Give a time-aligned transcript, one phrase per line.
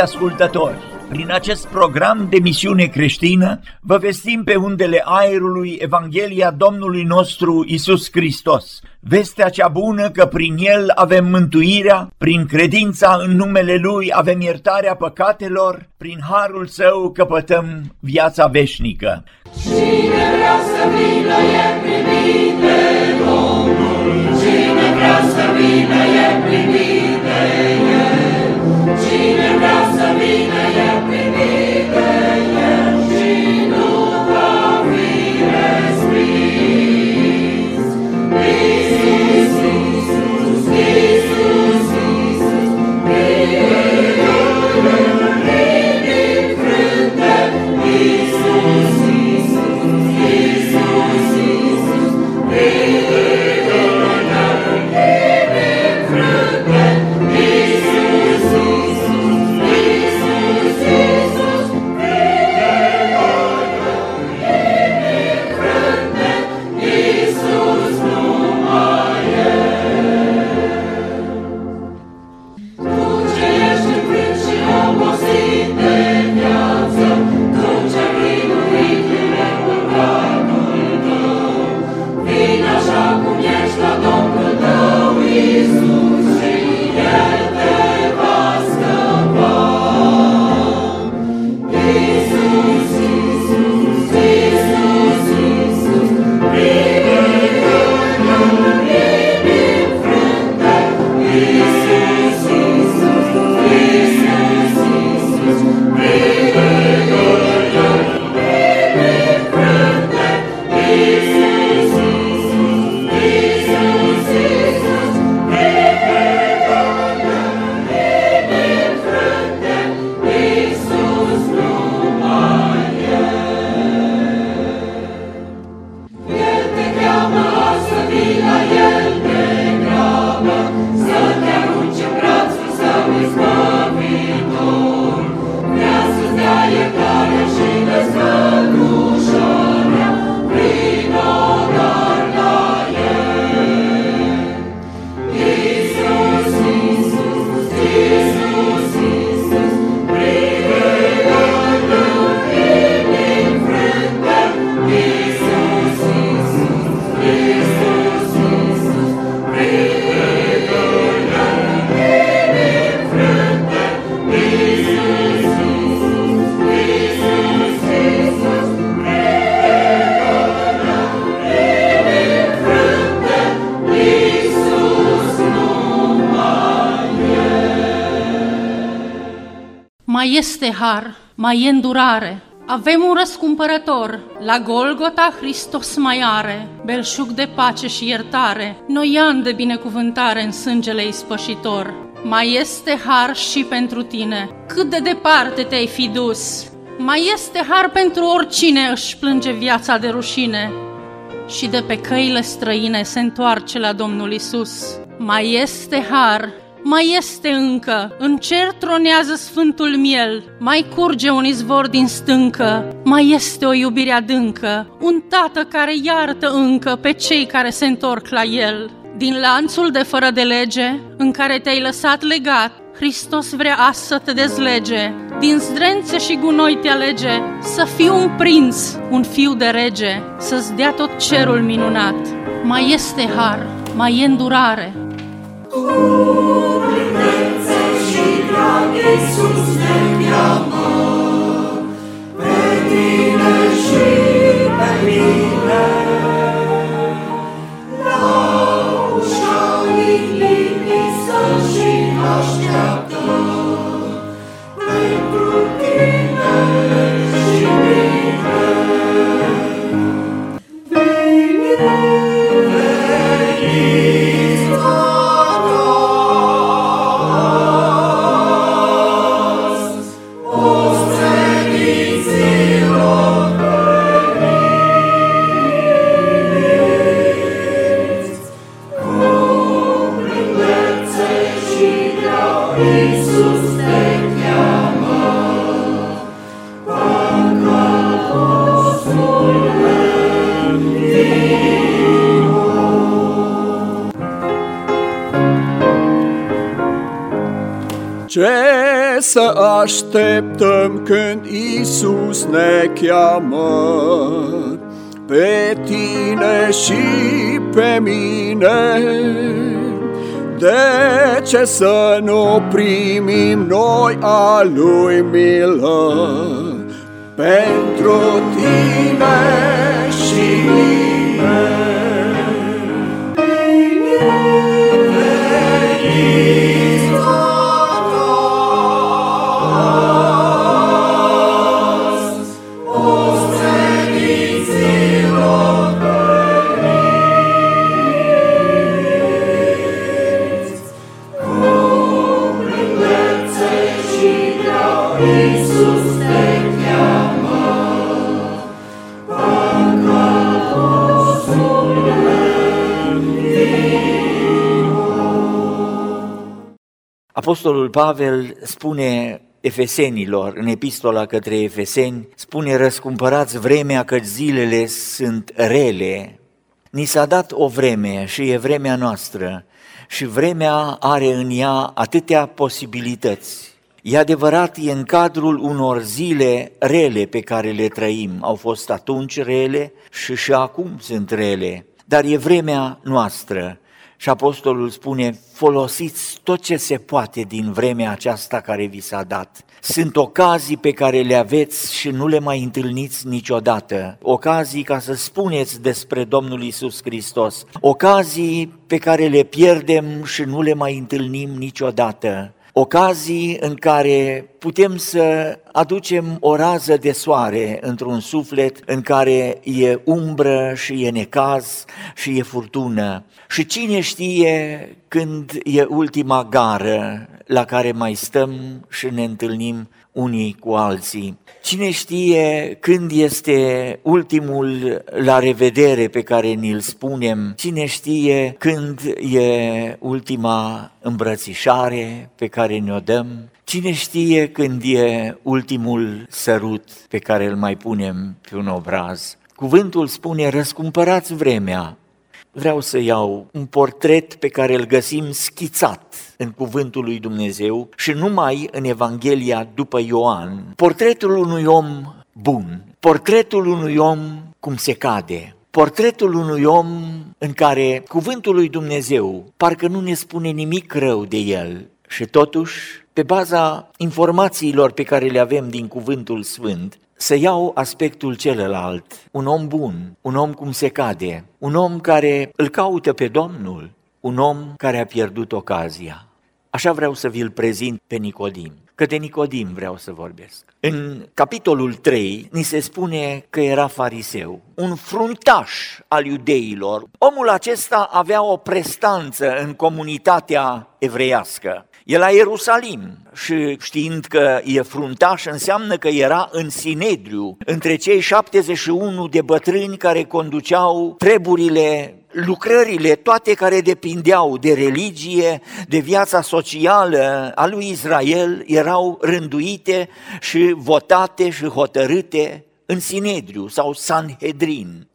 [0.00, 0.76] Frați români, iubiți ascultători,
[1.08, 8.08] prin acest program de misiune creștină vă vestim pe undele aerului Evanghelia Domnului nostru Isus
[8.12, 14.40] Hristos, vestea cea bună că prin El avem mântuirea, prin credința în numele Lui avem
[14.40, 19.24] iertarea păcatelor, prin harul Său căpătăm viața veșnică.
[19.62, 22.80] Cine vrea să vină e primit de
[23.18, 27.40] Domnul, cine vrea să vină e primit de
[27.90, 28.60] El,
[29.02, 29.59] cine
[181.42, 182.42] mai e îndurare.
[182.66, 189.52] Avem un răscumpărător, la Golgota Hristos mai are, belșug de pace și iertare, noian de
[189.52, 191.94] binecuvântare în sângele ispășitor.
[192.22, 196.70] Mai este har și pentru tine, cât de departe te-ai fi dus.
[196.98, 200.72] Mai este har pentru oricine își plânge viața de rușine
[201.48, 204.98] și de pe căile străine se întoarce la Domnul Isus.
[205.18, 206.52] Mai este har,
[206.82, 213.30] mai este încă, în cer tronează sfântul miel, mai curge un izvor din stâncă, mai
[213.34, 218.42] este o iubire adâncă, un tată care iartă încă pe cei care se întorc la
[218.42, 218.90] el.
[219.16, 224.18] Din lanțul de fără de lege, în care te-ai lăsat legat, Hristos vrea azi să
[224.24, 228.76] te dezlege, din zdrențe și gunoi te alege, să fii un prinț,
[229.10, 232.14] un fiu de rege, să-ți dea tot cerul minunat.
[232.62, 234.92] Mai este har, mai e îndurare,
[235.70, 236.89] și
[298.30, 298.48] Ce
[299.18, 299.40] să
[299.82, 301.44] așteptăm când
[301.80, 304.02] Isus ne cheamă
[305.26, 307.02] pe tine și
[307.74, 309.00] pe mine?
[310.58, 316.36] De ce să nu primim noi a lui milă
[317.34, 318.20] pentru
[318.56, 319.38] tine
[320.10, 321.89] și mine?
[357.40, 366.38] Apostolul Pavel spune efesenilor, în epistola către efeseni, spune răscumpărați vremea că zilele sunt rele.
[366.90, 369.64] Ni s-a dat o vreme și e vremea noastră
[370.08, 373.69] și vremea are în ea atâtea posibilități.
[374.02, 378.30] E adevărat, e în cadrul unor zile rele pe care le trăim.
[378.40, 383.80] Au fost atunci rele și și acum sunt rele, dar e vremea noastră
[384.16, 389.64] și apostolul spune, folosiți tot ce se poate din vremea aceasta care vi s-a dat.
[389.80, 394.18] Sunt ocazii pe care le aveți și nu le mai întâlniți niciodată.
[394.22, 397.64] Ocazii ca să spuneți despre Domnul Isus Hristos.
[397.80, 404.96] Ocazii pe care le pierdem și nu le mai întâlnim niciodată ocazii în care putem
[404.96, 411.84] să aducem o rază de soare într-un suflet în care e umbră și e necaz
[412.14, 413.24] și e furtună.
[413.48, 420.56] Și cine știe când e ultima gară la care mai stăm și ne întâlnim unii
[420.60, 421.38] cu alții.
[421.62, 427.54] Cine știe când este ultimul la revedere pe care ni-l spunem?
[427.56, 429.00] Cine știe când
[429.32, 433.48] e ultima îmbrățișare pe care ne-o dăm?
[433.64, 439.36] Cine știe când e ultimul sărut pe care îl mai punem pe un obraz?
[439.54, 441.96] Cuvântul spune, răscumpărați vremea,
[442.52, 448.12] vreau să iau un portret pe care îl găsim schițat în cuvântul lui Dumnezeu și
[448.12, 450.72] numai în Evanghelia după Ioan.
[450.76, 454.18] Portretul unui om bun, portretul unui om
[454.60, 456.86] cum se cade, portretul unui om
[457.38, 462.78] în care cuvântul lui Dumnezeu parcă nu ne spune nimic rău de el și totuși,
[463.12, 469.46] pe baza informațiilor pe care le avem din cuvântul sfânt, să iau aspectul celălalt, un
[469.46, 473.90] om bun, un om cum se cade, un om care îl caută pe Domnul,
[474.20, 476.26] un om care a pierdut ocazia.
[476.70, 480.64] Așa vreau să vi-l prezint pe Nicodim, că de Nicodim vreau să vorbesc.
[480.80, 487.04] În capitolul 3 ni se spune că era fariseu, un fruntaș al iudeilor.
[487.18, 491.86] Omul acesta avea o prestanță în comunitatea evreiască.
[492.10, 498.20] E la Ierusalim și știind că e fruntaș înseamnă că era în Sinedriu, între cei
[498.20, 507.52] 71 de bătrâni care conduceau treburile lucrările, toate care depindeau de religie, de viața socială
[507.54, 510.08] a lui Israel, erau rânduite
[510.40, 515.08] și votate și hotărâte în Sinedriu sau Sanhedrin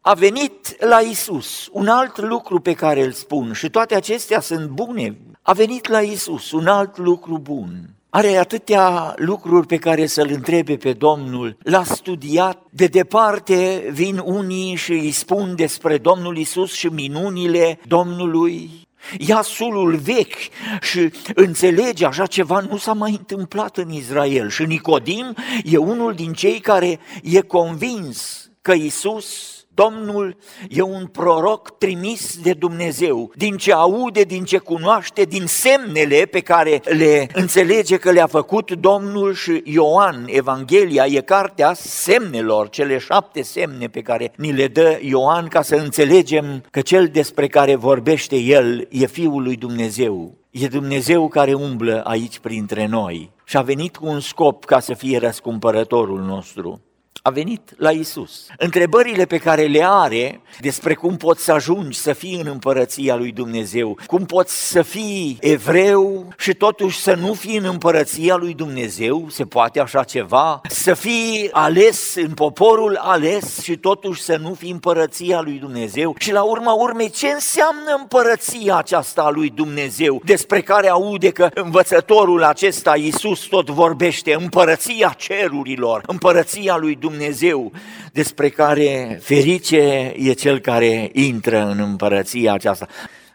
[0.00, 1.68] a venit la Isus.
[1.72, 5.16] Un alt lucru pe care îl spun și toate acestea sunt bune.
[5.48, 7.90] A venit la Isus, un alt lucru bun.
[8.10, 14.74] Are atâtea lucruri pe care să-l întrebe pe Domnul, l-a studiat, de departe vin unii
[14.74, 18.70] și îi spun despre Domnul Isus și minunile Domnului,
[19.18, 20.48] ia sulul vechi
[20.80, 24.48] și înțelege așa ceva nu s-a mai întâmplat în Israel.
[24.48, 25.34] Și Nicodim
[25.64, 30.36] e unul din cei care e convins că Isus Domnul
[30.68, 36.40] e un proroc trimis de Dumnezeu, din ce aude, din ce cunoaște, din semnele pe
[36.40, 40.24] care le înțelege că le-a făcut Domnul și Ioan.
[40.26, 45.74] Evanghelia e cartea semnelor, cele șapte semne pe care ni le dă Ioan ca să
[45.74, 50.34] înțelegem că cel despre care vorbește el e Fiul lui Dumnezeu.
[50.50, 54.94] E Dumnezeu care umblă aici printre noi și a venit cu un scop ca să
[54.94, 56.80] fie răscumpărătorul nostru.
[57.26, 58.46] A venit la Isus.
[58.58, 63.32] Întrebările pe care le are despre cum poți să ajungi să fii în împărăția lui
[63.32, 69.26] Dumnezeu, cum poți să fii evreu și totuși să nu fii în împărăția lui Dumnezeu,
[69.30, 70.60] se poate așa ceva?
[70.68, 76.14] Să fii ales în poporul ales și totuși să nu fii împărăția lui Dumnezeu?
[76.18, 81.48] Și la urma urmei, ce înseamnă împărăția aceasta a lui Dumnezeu, despre care aude că
[81.54, 87.14] învățătorul acesta, Isus, tot vorbește, împărăția cerurilor, împărăția lui Dumnezeu,
[88.12, 92.86] despre care ferice e cel care intră în împărăția aceasta.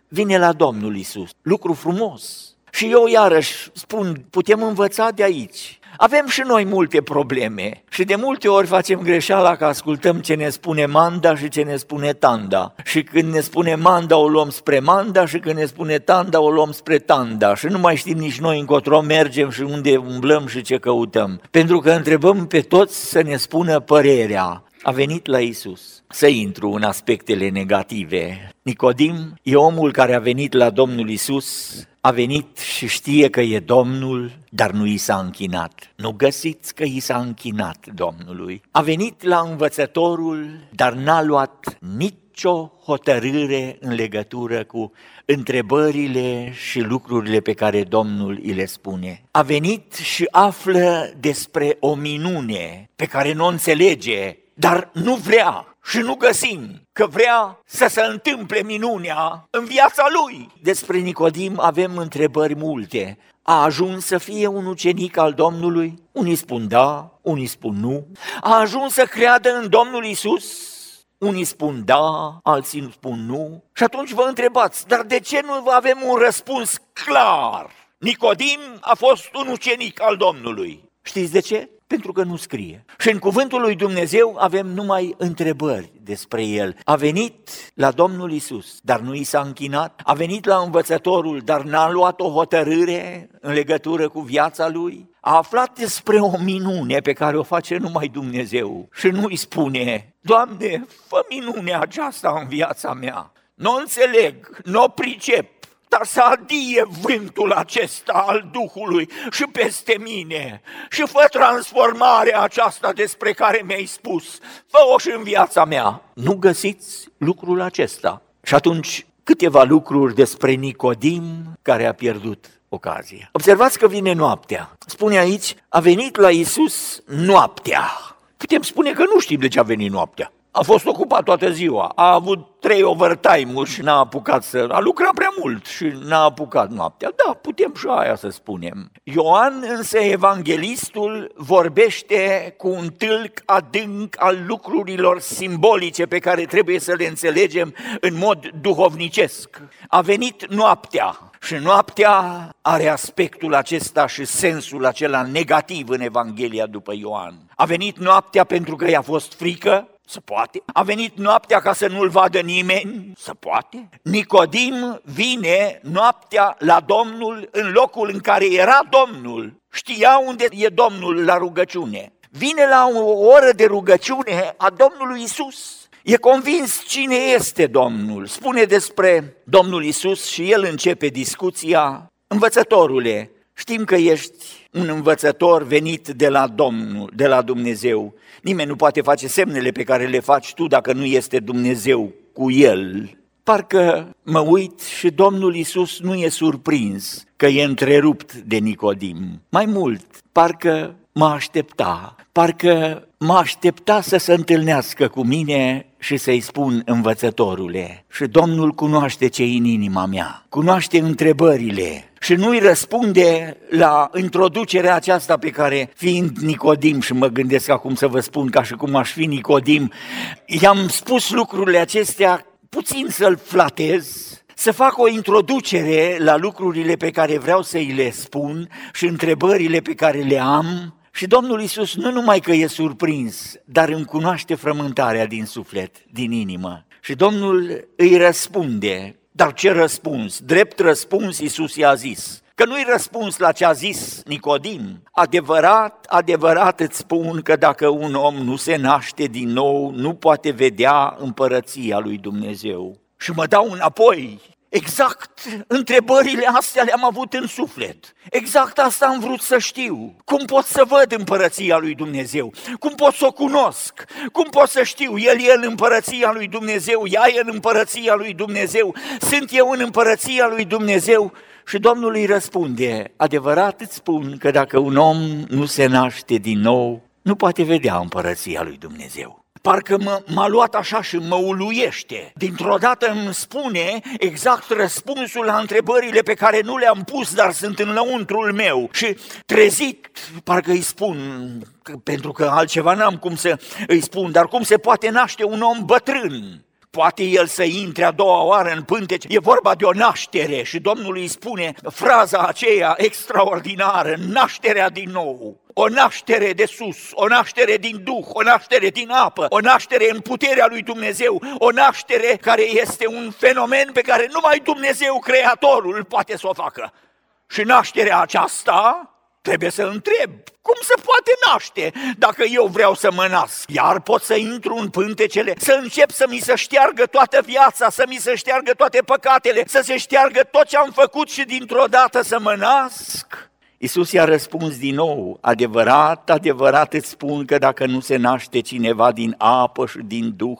[0.07, 2.55] Vine la Domnul Isus, lucru frumos.
[2.71, 5.79] Și eu iarăși spun, putem învăța de aici.
[6.03, 10.49] Avem și noi multe probleme și de multe ori facem greșeala că ascultăm ce ne
[10.49, 12.75] spune Manda și ce ne spune Tanda.
[12.83, 16.51] Și când ne spune Manda o luăm spre Manda și când ne spune Tanda o
[16.51, 17.55] luăm spre Tanda.
[17.55, 21.41] Și nu mai știm nici noi încotro mergem și unde umblăm și ce căutăm.
[21.51, 24.63] Pentru că întrebăm pe toți să ne spună părerea.
[24.81, 26.03] A venit la Isus.
[26.09, 28.51] Să intru în aspectele negative.
[28.61, 33.59] Nicodim e omul care a venit la Domnul Isus a venit și știe că e
[33.59, 35.93] Domnul, dar nu i s-a închinat.
[35.95, 38.61] Nu găsiți că i s-a închinat Domnului.
[38.71, 44.91] A venit la învățătorul, dar n-a luat nicio hotărâre în legătură cu
[45.25, 49.23] întrebările și lucrurile pe care Domnul îi le spune.
[49.31, 55.70] A venit și află despre o minune pe care nu o înțelege, dar nu vrea
[55.83, 60.49] și nu găsim că vrea să se întâmple minunea în viața lui.
[60.61, 63.17] Despre Nicodim avem întrebări multe.
[63.43, 65.93] A ajuns să fie un ucenic al Domnului?
[66.11, 68.07] Unii spun da, unii spun nu.
[68.41, 70.69] A ajuns să creadă în Domnul Isus?
[71.17, 73.63] Unii spun da, alții spun nu.
[73.73, 77.69] Și atunci vă întrebați, dar de ce nu avem un răspuns clar?
[77.97, 80.83] Nicodim a fost un ucenic al Domnului.
[81.01, 81.69] Știți de ce?
[81.91, 82.85] Pentru că nu scrie.
[82.99, 86.75] Și în cuvântul lui Dumnezeu avem numai întrebări despre el.
[86.83, 90.01] A venit la Domnul Isus, dar nu i s-a închinat.
[90.03, 95.09] A venit la învățătorul, dar n-a luat o hotărâre în legătură cu viața lui.
[95.21, 100.15] A aflat despre o minune pe care o face numai Dumnezeu și nu îi spune,
[100.21, 103.31] Doamne, fă minunea aceasta în viața mea.
[103.53, 105.60] Nu înțeleg, nu o pricep,
[105.91, 113.33] dar să adie vântul acesta al Duhului și peste mine și fă transformarea aceasta despre
[113.33, 116.01] care mi-ai spus, fă-o și în viața mea.
[116.13, 118.21] Nu găsiți lucrul acesta.
[118.43, 121.23] Și atunci câteva lucruri despre Nicodim
[121.61, 123.29] care a pierdut ocazia.
[123.31, 124.77] Observați că vine noaptea.
[124.85, 127.89] Spune aici, a venit la Isus noaptea.
[128.37, 130.31] Putem spune că nu știm de ce a venit noaptea.
[130.53, 134.67] A fost ocupat toată ziua, a avut trei overtime-uri și n-a apucat să...
[134.71, 137.13] A lucrat prea mult și n-a apucat noaptea.
[137.25, 138.91] Da, putem și aia să spunem.
[139.03, 146.93] Ioan, însă, evanghelistul, vorbește cu un tâlc adânc al lucrurilor simbolice pe care trebuie să
[146.97, 149.61] le înțelegem în mod duhovnicesc.
[149.87, 156.93] A venit noaptea, și noaptea are aspectul acesta și sensul acela negativ în Evanghelia după
[156.95, 157.33] Ioan.
[157.55, 160.61] A venit noaptea pentru că i-a fost frică, se poate.
[160.73, 163.11] A venit noaptea ca să nu-l vadă nimeni?
[163.17, 163.89] Se poate.
[164.01, 169.61] Nicodim vine noaptea la Domnul în locul în care era Domnul.
[169.71, 172.13] Știa unde e Domnul la rugăciune.
[172.29, 175.89] Vine la o oră de rugăciune a Domnului Isus.
[176.03, 178.25] E convins cine este Domnul.
[178.25, 182.11] Spune despre Domnul Isus și el începe discuția.
[182.27, 188.13] Învățătorule, știm că ești un învățător venit de la Domnul, de la Dumnezeu.
[188.41, 192.51] Nimeni nu poate face semnele pe care le faci tu dacă nu este Dumnezeu cu
[192.51, 193.11] el.
[193.43, 199.41] Parcă mă uit și Domnul Isus nu e surprins că e întrerupt de Nicodim.
[199.49, 206.39] Mai mult, parcă mă aștepta, parcă mă aștepta să se întâlnească cu mine și să-i
[206.39, 208.05] spun învățătorule.
[208.11, 215.37] Și Domnul cunoaște ce în inima mea, cunoaște întrebările, și nu-i răspunde la introducerea aceasta
[215.37, 219.11] pe care, fiind Nicodim, și mă gândesc acum să vă spun ca și cum aș
[219.11, 219.91] fi Nicodim,
[220.45, 227.37] i-am spus lucrurile acestea puțin să-l flatez, să fac o introducere la lucrurile pe care
[227.37, 232.11] vreau să îi le spun și întrebările pe care le am, și Domnul Isus nu
[232.11, 236.85] numai că e surprins, dar îmi cunoaște frământarea din suflet, din inimă.
[237.01, 240.39] Și Domnul îi răspunde dar ce răspuns?
[240.39, 242.41] Drept răspuns Iisus i-a zis.
[242.55, 245.03] Că nu-i răspuns la ce a zis Nicodim.
[245.11, 250.51] Adevărat, adevărat îți spun că dacă un om nu se naște din nou, nu poate
[250.51, 252.99] vedea împărăția lui Dumnezeu.
[253.17, 254.41] Și mă dau înapoi
[254.71, 258.13] Exact întrebările astea le-am avut în suflet.
[258.29, 260.15] Exact asta am vrut să știu.
[260.25, 262.53] Cum pot să văd împărăția lui Dumnezeu?
[262.79, 264.05] Cum pot să o cunosc?
[264.31, 265.17] Cum pot să știu?
[265.17, 269.79] El e în împărăția lui Dumnezeu, ea e în împărăția lui Dumnezeu, sunt eu în
[269.79, 271.33] împărăția lui Dumnezeu?
[271.65, 276.59] Și Domnul îi răspunde, adevărat îți spun că dacă un om nu se naște din
[276.59, 279.40] nou, nu poate vedea împărăția lui Dumnezeu.
[279.61, 282.31] Parcă mă, m-a luat așa și mă uluiește.
[282.35, 287.79] Dintr-o dată îmi spune exact răspunsul la întrebările pe care nu le-am pus, dar sunt
[287.79, 288.89] în lăuntrul meu.
[288.91, 290.09] Și trezit,
[290.43, 291.17] parcă îi spun,
[292.03, 295.85] pentru că altceva n-am cum să îi spun, dar cum se poate naște un om
[295.85, 296.65] bătrân?
[296.91, 299.27] Poate el să intre a doua oară în pântece.
[299.31, 305.61] E vorba de o naștere și Domnul îi spune fraza aceea extraordinară, nașterea din nou.
[305.73, 310.19] O naștere de sus, o naștere din Duh, o naștere din apă, o naștere în
[310.19, 316.37] puterea lui Dumnezeu, o naștere care este un fenomen pe care numai Dumnezeu, Creatorul, poate
[316.37, 316.93] să o facă.
[317.49, 319.10] Și nașterea aceasta
[319.41, 320.31] Trebuie să întreb,
[320.61, 323.69] cum se poate naște dacă eu vreau să mă nasc?
[323.71, 328.03] Iar pot să intru în pântecele, să încep să mi se șteargă toată viața, să
[328.07, 332.21] mi se șteargă toate păcatele, să se șteargă tot ce am făcut și dintr-o dată
[332.21, 333.49] să mă nasc?
[333.77, 339.11] Iisus i-a răspuns din nou, adevărat, adevărat îți spun că dacă nu se naște cineva
[339.11, 340.59] din apă și din Duh,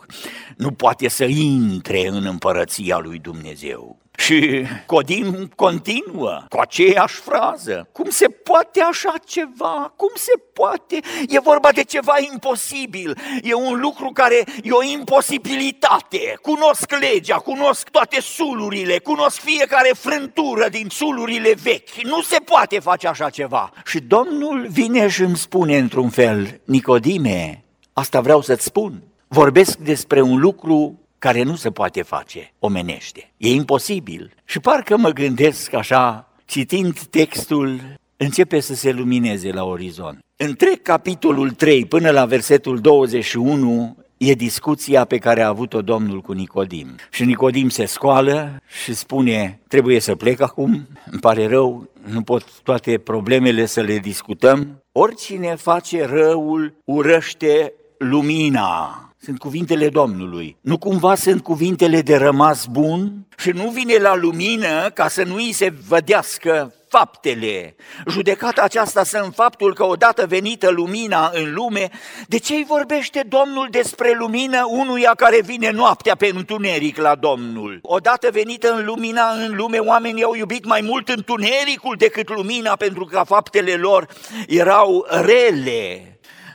[0.57, 3.97] nu poate să intre în împărăția lui Dumnezeu.
[4.22, 7.88] Și Codim continuă cu aceeași frază.
[7.92, 9.94] Cum se poate așa ceva?
[9.96, 11.00] Cum se poate?
[11.28, 13.18] E vorba de ceva imposibil.
[13.42, 16.38] E un lucru care e o imposibilitate.
[16.42, 22.01] Cunosc legea, cunosc toate sulurile, cunosc fiecare frântură din sulurile vechi.
[22.04, 23.72] Nu se poate face așa ceva.
[23.86, 27.63] Și Domnul vine și îmi spune într-un fel, Nicodime,
[27.94, 29.04] asta vreau să-ți spun.
[29.28, 33.32] Vorbesc despre un lucru care nu se poate face omenește.
[33.38, 34.34] E imposibil.
[34.46, 37.80] Și parcă mă gândesc așa, citind textul,
[38.18, 40.20] începe să se lumineze la orizont.
[40.36, 46.31] Întreg capitolul 3 până la versetul 21 e discuția pe care a avut-o Domnul cu
[46.31, 46.88] Nicodim.
[47.12, 52.62] Și Nicodim se scoală și spune, trebuie să plec acum, îmi pare rău, nu pot
[52.64, 54.84] toate problemele să le discutăm.
[54.92, 60.57] Oricine face răul urăște lumina sunt cuvintele Domnului.
[60.62, 65.36] Nu cumva sunt cuvintele de rămas bun și nu vine la lumină ca să nu
[65.36, 67.75] îi se vădească faptele.
[68.07, 71.90] Judecata aceasta sunt faptul că odată venită lumina în lume,
[72.27, 77.79] de ce îi vorbește Domnul despre lumină unuia care vine noaptea pe întuneric la Domnul?
[77.81, 83.05] Odată venită în lumina în lume, oamenii au iubit mai mult întunericul decât lumina pentru
[83.05, 84.07] că faptele lor
[84.48, 86.10] erau rele.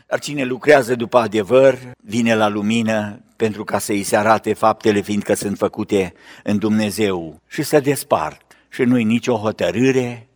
[0.07, 5.01] Dar cine lucrează după adevăr vine la lumină pentru ca să îi se arate faptele
[5.01, 8.41] fiindcă sunt făcute în Dumnezeu și să despart.
[8.69, 10.29] Și nu-i nicio hotărâre,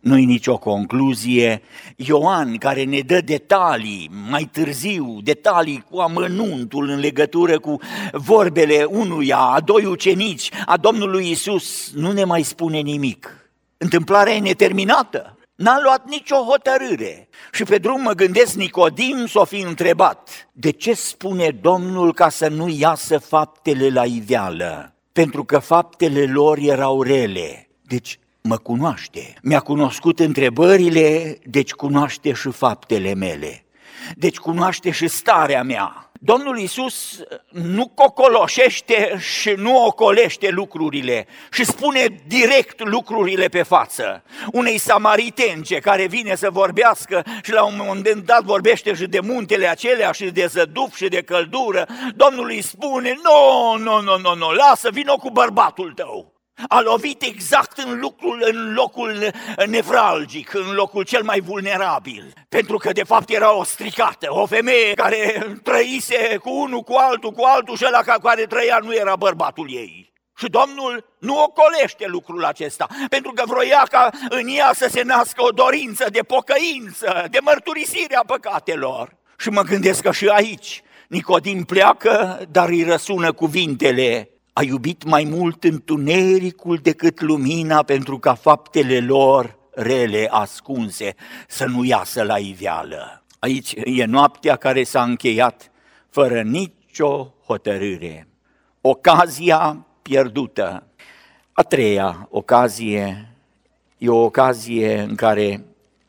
[0.00, 1.62] nu-i nicio concluzie.
[1.96, 7.78] Ioan, care ne dă detalii mai târziu, detalii cu amănuntul în legătură cu
[8.12, 13.50] vorbele unuia, a doi ucenici, a Domnului Isus, nu ne mai spune nimic.
[13.76, 15.37] Întâmplarea e neterminată.
[15.58, 17.28] N-a luat nicio hotărâre.
[17.52, 22.48] Și pe drum mă gândesc, Nicodim s-o fi întrebat, de ce spune Domnul ca să
[22.48, 24.94] nu iasă faptele la iveală?
[25.12, 27.68] Pentru că faptele lor erau rele.
[27.82, 29.34] Deci mă cunoaște.
[29.42, 33.64] Mi-a cunoscut întrebările, deci cunoaște și faptele mele.
[34.16, 36.07] Deci cunoaște și starea mea.
[36.20, 44.22] Domnul Isus nu cocoloșește și nu ocolește lucrurile și spune direct lucrurile pe față.
[44.52, 49.66] Unei samaritence care vine să vorbească și la un moment dat vorbește și de muntele
[49.66, 54.50] acelea și de zăduf și de căldură, Domnul îi spune, nu, nu, nu, nu, nu,
[54.50, 56.37] lasă, vino cu bărbatul tău.
[56.68, 59.30] A lovit exact în, lucrul, în locul
[59.66, 62.32] nevralgic, în locul cel mai vulnerabil.
[62.48, 67.30] Pentru că de fapt era o stricată, o femeie care trăise cu unul, cu altul,
[67.30, 70.12] cu altul și ăla care trăia nu era bărbatul ei.
[70.36, 75.42] Și Domnul nu ocolește lucrul acesta, pentru că vroia ca în ea să se nască
[75.42, 79.16] o dorință de pocăință, de mărturisire a păcatelor.
[79.38, 85.24] Și mă gândesc că și aici Nicodim pleacă, dar îi răsună cuvintele a iubit mai
[85.24, 91.14] mult întunericul decât lumina pentru ca faptele lor rele ascunse
[91.48, 93.24] să nu iasă la iveală.
[93.38, 95.70] Aici e noaptea care s-a încheiat
[96.08, 98.28] fără nicio hotărâre.
[98.80, 100.86] Ocazia pierdută.
[101.52, 103.34] A treia ocazie
[103.98, 105.67] e o ocazie în care O,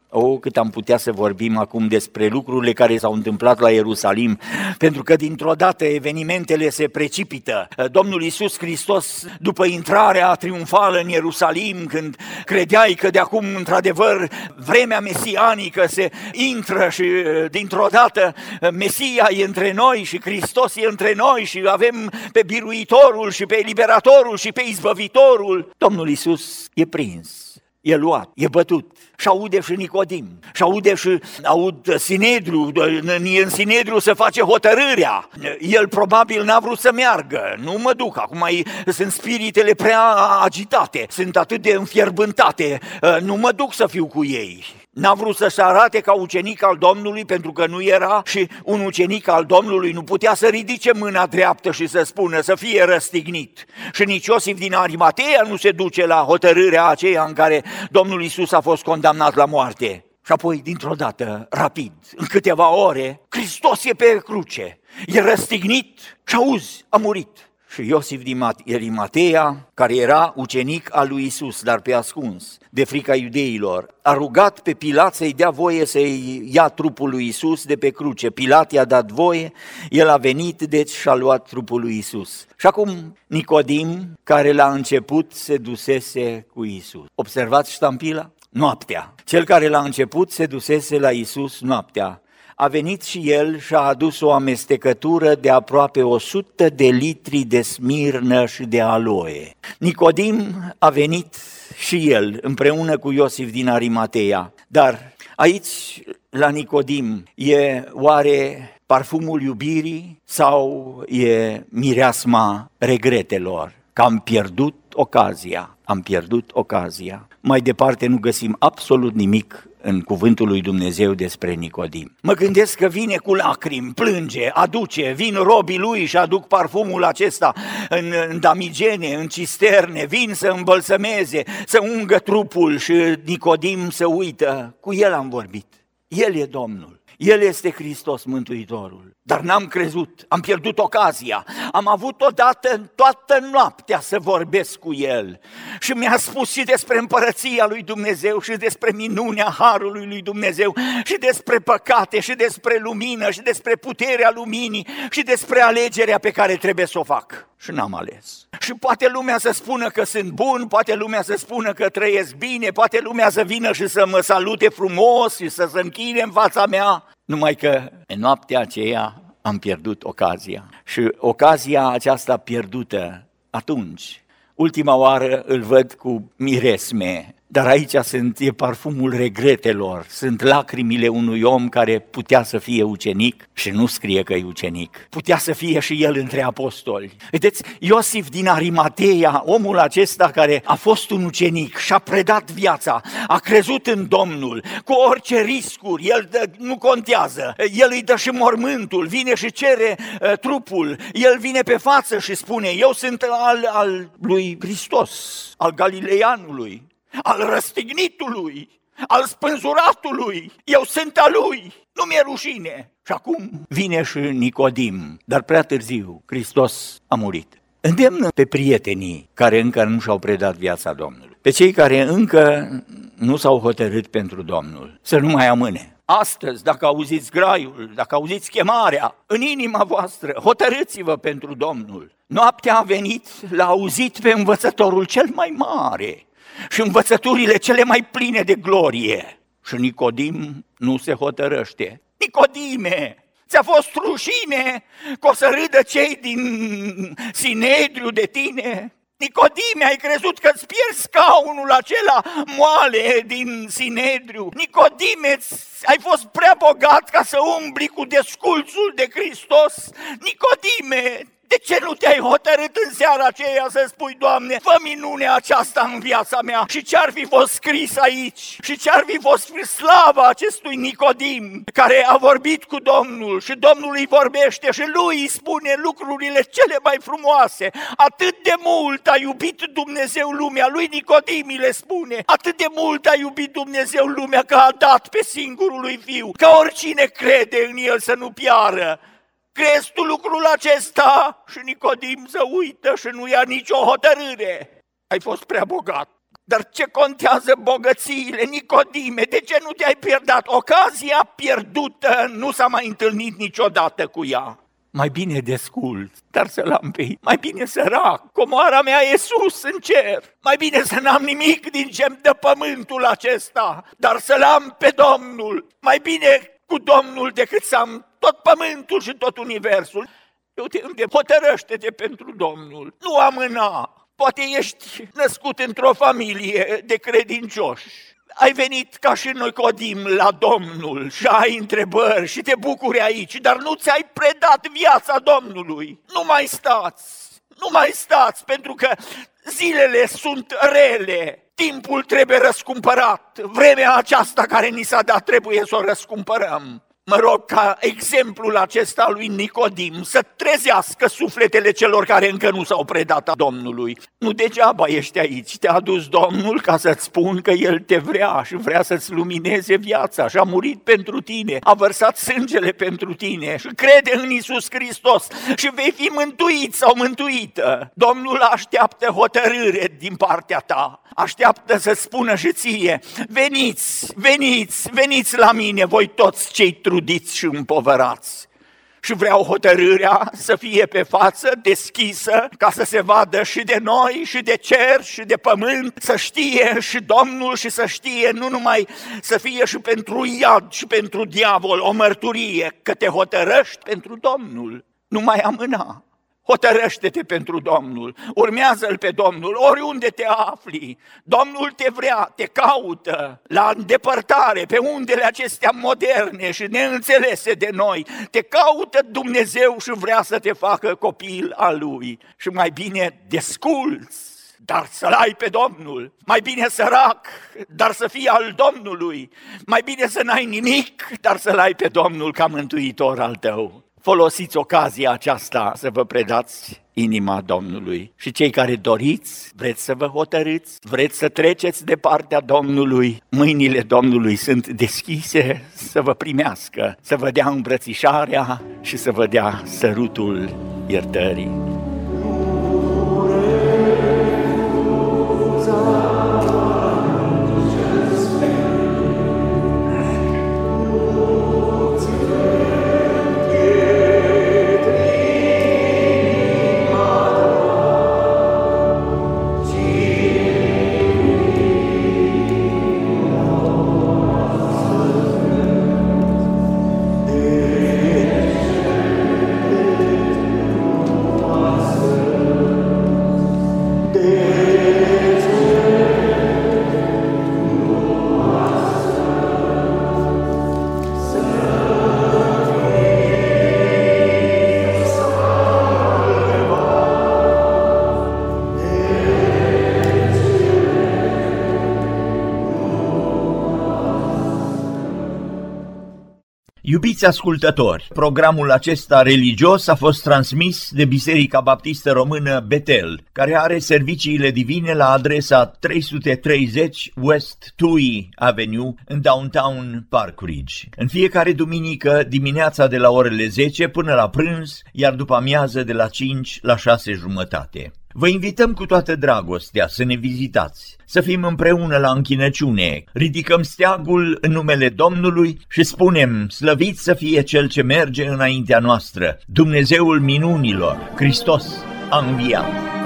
[0.10, 4.39] oh, cât am putea să vorbim acum despre lucrurile care s-au întâmplat la Ierusalim,
[4.78, 7.67] pentru că dintr-o dată evenimentele se precipită.
[7.91, 15.00] Domnul Isus Hristos, după intrarea triumfală în Ierusalim, când credeai că de acum, într-adevăr, vremea
[15.00, 17.04] mesianică se intră și
[17.52, 18.34] dintr-o dată
[18.72, 23.62] Mesia e între noi și Hristos e între noi și avem pe biruitorul și pe
[23.65, 27.49] liberatorul și pe izbăvitorul, Domnul Isus e prins
[27.82, 28.92] e luat, e bătut.
[29.18, 32.72] Și aude și Nicodim, și aude și aud Sinedru,
[33.44, 35.30] în Sinedru se face hotărârea.
[35.60, 38.46] El probabil n-a vrut să meargă, nu mă duc, acum
[38.86, 40.02] sunt spiritele prea
[40.42, 42.80] agitate, sunt atât de înfierbântate,
[43.22, 44.65] nu mă duc să fiu cu ei.
[45.00, 48.86] N-a vrut să se arate ca ucenic al Domnului pentru că nu era și un
[48.86, 53.66] ucenic al Domnului nu putea să ridice mâna dreaptă și să spună să fie răstignit.
[53.94, 58.52] Și nici Iosif din Arimatea nu se duce la hotărârea aceea în care Domnul Isus
[58.52, 60.06] a fost condamnat la moarte.
[60.26, 66.36] Și apoi, dintr-o dată, rapid, în câteva ore, Hristos e pe cruce, e răstignit și
[66.36, 68.41] auzi, a murit și Iosif din
[68.73, 74.60] Arimatea, care era ucenic al lui Isus, dar pe ascuns, de frica iudeilor, a rugat
[74.60, 78.29] pe Pilat să-i dea voie să-i ia trupul lui Isus de pe cruce.
[78.29, 79.51] Pilat i-a dat voie,
[79.89, 82.45] el a venit, deci și-a luat trupul lui Isus.
[82.58, 87.05] Și acum Nicodim, care la început se dusese cu Isus.
[87.15, 88.32] Observați ștampila?
[88.49, 89.13] Noaptea.
[89.23, 92.21] Cel care la început se dusese la Isus noaptea
[92.62, 97.62] a venit și el și a adus o amestecătură de aproape 100 de litri de
[97.62, 99.52] smirnă și de aloe.
[99.78, 100.38] Nicodim
[100.78, 101.36] a venit
[101.78, 110.22] și el împreună cu Iosif din Arimatea, dar aici la Nicodim e oare parfumul iubirii
[110.24, 113.74] sau e mireasma regretelor?
[113.93, 117.28] Că am pierdut ocazia, am pierdut ocazia.
[117.41, 122.15] Mai departe nu găsim absolut nimic în cuvântul lui Dumnezeu despre Nicodim.
[122.21, 127.54] Mă gândesc că vine cu lacrimi, plânge, aduce, vin robii lui și aduc parfumul acesta
[127.89, 132.93] în, în damigene, în cisterne, vin să îmbălsămeze, să ungă trupul și
[133.25, 134.75] Nicodim să uită.
[134.80, 135.65] Cu el am vorbit.
[136.08, 137.02] El e Domnul.
[137.17, 139.17] El este Hristos Mântuitorul.
[139.30, 141.46] Dar n-am crezut, am pierdut ocazia.
[141.72, 145.39] Am avut odată toată noaptea să vorbesc cu El
[145.80, 151.18] și mi-a spus și despre împărăția lui Dumnezeu și despre minunea Harului lui Dumnezeu și
[151.20, 156.86] despre păcate și despre lumină și despre puterea luminii și despre alegerea pe care trebuie
[156.86, 157.48] să o fac.
[157.58, 158.48] Și n-am ales.
[158.60, 162.70] Și poate lumea să spună că sunt bun, poate lumea să spună că trăiesc bine,
[162.70, 166.65] poate lumea să vină și să mă salute frumos și să se închine în fața
[166.65, 170.70] mea, numai că în noaptea aceea am pierdut ocazia.
[170.86, 174.24] Și ocazia aceasta pierdută atunci,
[174.56, 181.42] ultima oară îl văd cu miresme dar aici sunt, e parfumul regretelor, sunt lacrimile unui
[181.42, 185.08] om care putea să fie ucenic și nu scrie că e ucenic.
[185.10, 187.16] Putea să fie și el între apostoli.
[187.32, 193.02] Vedeți, Iosif din Arimateia, omul acesta care a fost un ucenic și a predat viața,
[193.28, 198.30] a crezut în Domnul, cu orice riscuri, el dă, nu contează, el îi dă și
[198.30, 203.70] mormântul, vine și cere uh, trupul, el vine pe față și spune, eu sunt al,
[203.72, 205.12] al lui Hristos,
[205.58, 206.88] al Galileanului
[207.24, 212.91] al răstignitului, al spânzuratului, eu sunt a lui, nu mi-e rușine.
[213.06, 217.62] Și acum vine și Nicodim, dar prea târziu, Hristos a murit.
[217.82, 222.69] Îndemnă pe prietenii care încă nu și-au predat viața Domnului, pe cei care încă
[223.15, 225.93] nu s-au hotărât pentru Domnul, să nu mai amâne.
[226.06, 232.12] Astăzi, dacă auziți graiul, dacă auziți chemarea în inima voastră, hotărâți-vă pentru Domnul.
[232.26, 236.26] Noaptea a venit, l-a auzit pe învățătorul cel mai mare,
[236.69, 239.39] și învățăturile cele mai pline de glorie.
[239.65, 242.02] Și Nicodim nu se hotărăște.
[242.17, 244.84] Nicodime, ți-a fost rușine
[245.19, 246.39] că o să râdă cei din
[247.34, 248.93] Sinedriu de tine?
[249.17, 252.22] Nicodime, ai crezut că îți pierzi scaunul acela
[252.58, 254.50] moale din Sinedriu?
[254.54, 255.38] Nicodime,
[255.86, 259.89] ai fost prea bogat ca să umbli cu desculțul de Hristos?
[260.19, 265.90] Nicodime, de ce nu te-ai hotărât în seara aceea să spui, Doamne, fă minunea aceasta
[265.94, 266.66] în viața mea?
[266.68, 268.58] Și ce-ar fi fost scris aici?
[268.62, 274.06] Și ce-ar fi fost slava acestui Nicodim care a vorbit cu Domnul și Domnul îi
[274.10, 277.70] vorbește și lui îi spune lucrurile cele mai frumoase.
[277.96, 283.06] Atât de mult a iubit Dumnezeu lumea, lui Nicodim îi le spune, atât de mult
[283.06, 287.78] a iubit Dumnezeu lumea că a dat pe singurul lui Fiu, ca oricine crede în
[287.78, 289.00] El să nu piară,
[289.60, 291.43] Crezi tu lucrul acesta?
[291.48, 294.84] Și Nicodim să uită și nu ia nicio hotărâre.
[295.08, 296.10] Ai fost prea bogat.
[296.43, 299.22] Dar ce contează bogățiile, Nicodime?
[299.22, 300.41] De ce nu te-ai pierdut?
[300.45, 304.60] Ocazia pierdută nu s-a mai întâlnit niciodată cu ea.
[304.91, 309.80] Mai bine descult, dar să-l am pe Mai bine sărac, comoara mea e sus în
[309.82, 310.24] cer.
[310.41, 315.67] Mai bine să n-am nimic din ce dă pământul acesta, dar să-l am pe Domnul.
[315.80, 320.10] Mai bine cu Domnul decât să am tot pământul și tot universul.
[320.53, 323.93] Eu te hotărăște-te pentru Domnul, nu amâna.
[324.15, 327.88] Poate ești născut într-o familie de credincioși.
[328.34, 333.36] Ai venit ca și noi codim la Domnul și ai întrebări și te bucuri aici,
[333.36, 335.99] dar nu ți-ai predat viața Domnului.
[336.13, 338.89] Nu mai stați, nu mai stați, pentru că
[339.45, 345.82] zilele sunt rele, timpul trebuie răscumpărat, vremea aceasta care ni s-a dat trebuie să o
[345.82, 352.63] răscumpărăm mă rog ca exemplul acesta lui Nicodim să trezească sufletele celor care încă nu
[352.63, 353.98] s-au predat a Domnului.
[354.17, 358.56] Nu degeaba ești aici, te-a adus Domnul ca să-ți spun că El te vrea și
[358.56, 363.67] vrea să-ți lumineze viața și a murit pentru tine, a vărsat sângele pentru tine și
[363.67, 367.91] crede în Isus Hristos și vei fi mântuit sau mântuită.
[367.93, 375.51] Domnul așteaptă hotărâre din partea ta, așteaptă să spună și ție, veniți, veniți, veniți la
[375.51, 378.47] mine voi toți cei trudiți trudiți și împovărați.
[379.01, 384.21] Și vreau hotărârea să fie pe față, deschisă, ca să se vadă și de noi,
[384.25, 388.88] și de cer, și de pământ, să știe și Domnul și să știe nu numai
[389.21, 394.86] să fie și pentru iad și pentru diavol o mărturie, că te hotărăști pentru Domnul.
[395.08, 396.03] Nu mai amâna.
[396.50, 400.98] Hotărăște-te pentru Domnul, urmează-L pe Domnul, oriunde te afli.
[401.24, 408.06] Domnul te vrea, te caută la îndepărtare, pe undele acestea moderne și neînțelese de noi.
[408.32, 412.20] Te caută Dumnezeu și vrea să te facă copil al Lui.
[412.38, 416.14] Și mai bine desculți dar să-L ai pe Domnul.
[416.26, 417.28] Mai bine sărac,
[417.68, 419.30] dar să fii al Domnului.
[419.66, 423.88] Mai bine să n-ai nimic, dar să-L ai pe Domnul ca mântuitor al tău.
[424.02, 428.12] Folosiți ocazia aceasta să vă predați inima Domnului.
[428.16, 433.82] Și cei care doriți, vreți să vă hotărâți, vreți să treceți de partea Domnului, mâinile
[433.82, 440.56] Domnului sunt deschise să vă primească, să vă dea îmbrățișarea și să vă dea sărutul
[440.88, 441.79] iertării.
[497.00, 503.80] Iubiți ascultători, programul acesta religios a fost transmis de Biserica Baptistă Română Betel, care are
[503.80, 510.76] serviciile divine la adresa 330 West Tui Avenue în downtown Park Ridge.
[510.96, 515.94] În fiecare duminică dimineața de la orele 10 până la prânz, iar după amiază de
[515.94, 517.92] la 5 la 6 jumătate.
[518.13, 524.38] Vă invităm cu toată dragostea să ne vizitați, să fim împreună la închinăciune, ridicăm steagul
[524.41, 531.12] în numele Domnului și spunem, slăvit să fie Cel ce merge înaintea noastră, Dumnezeul minunilor,
[531.15, 531.65] Hristos
[532.10, 532.99] a înviat.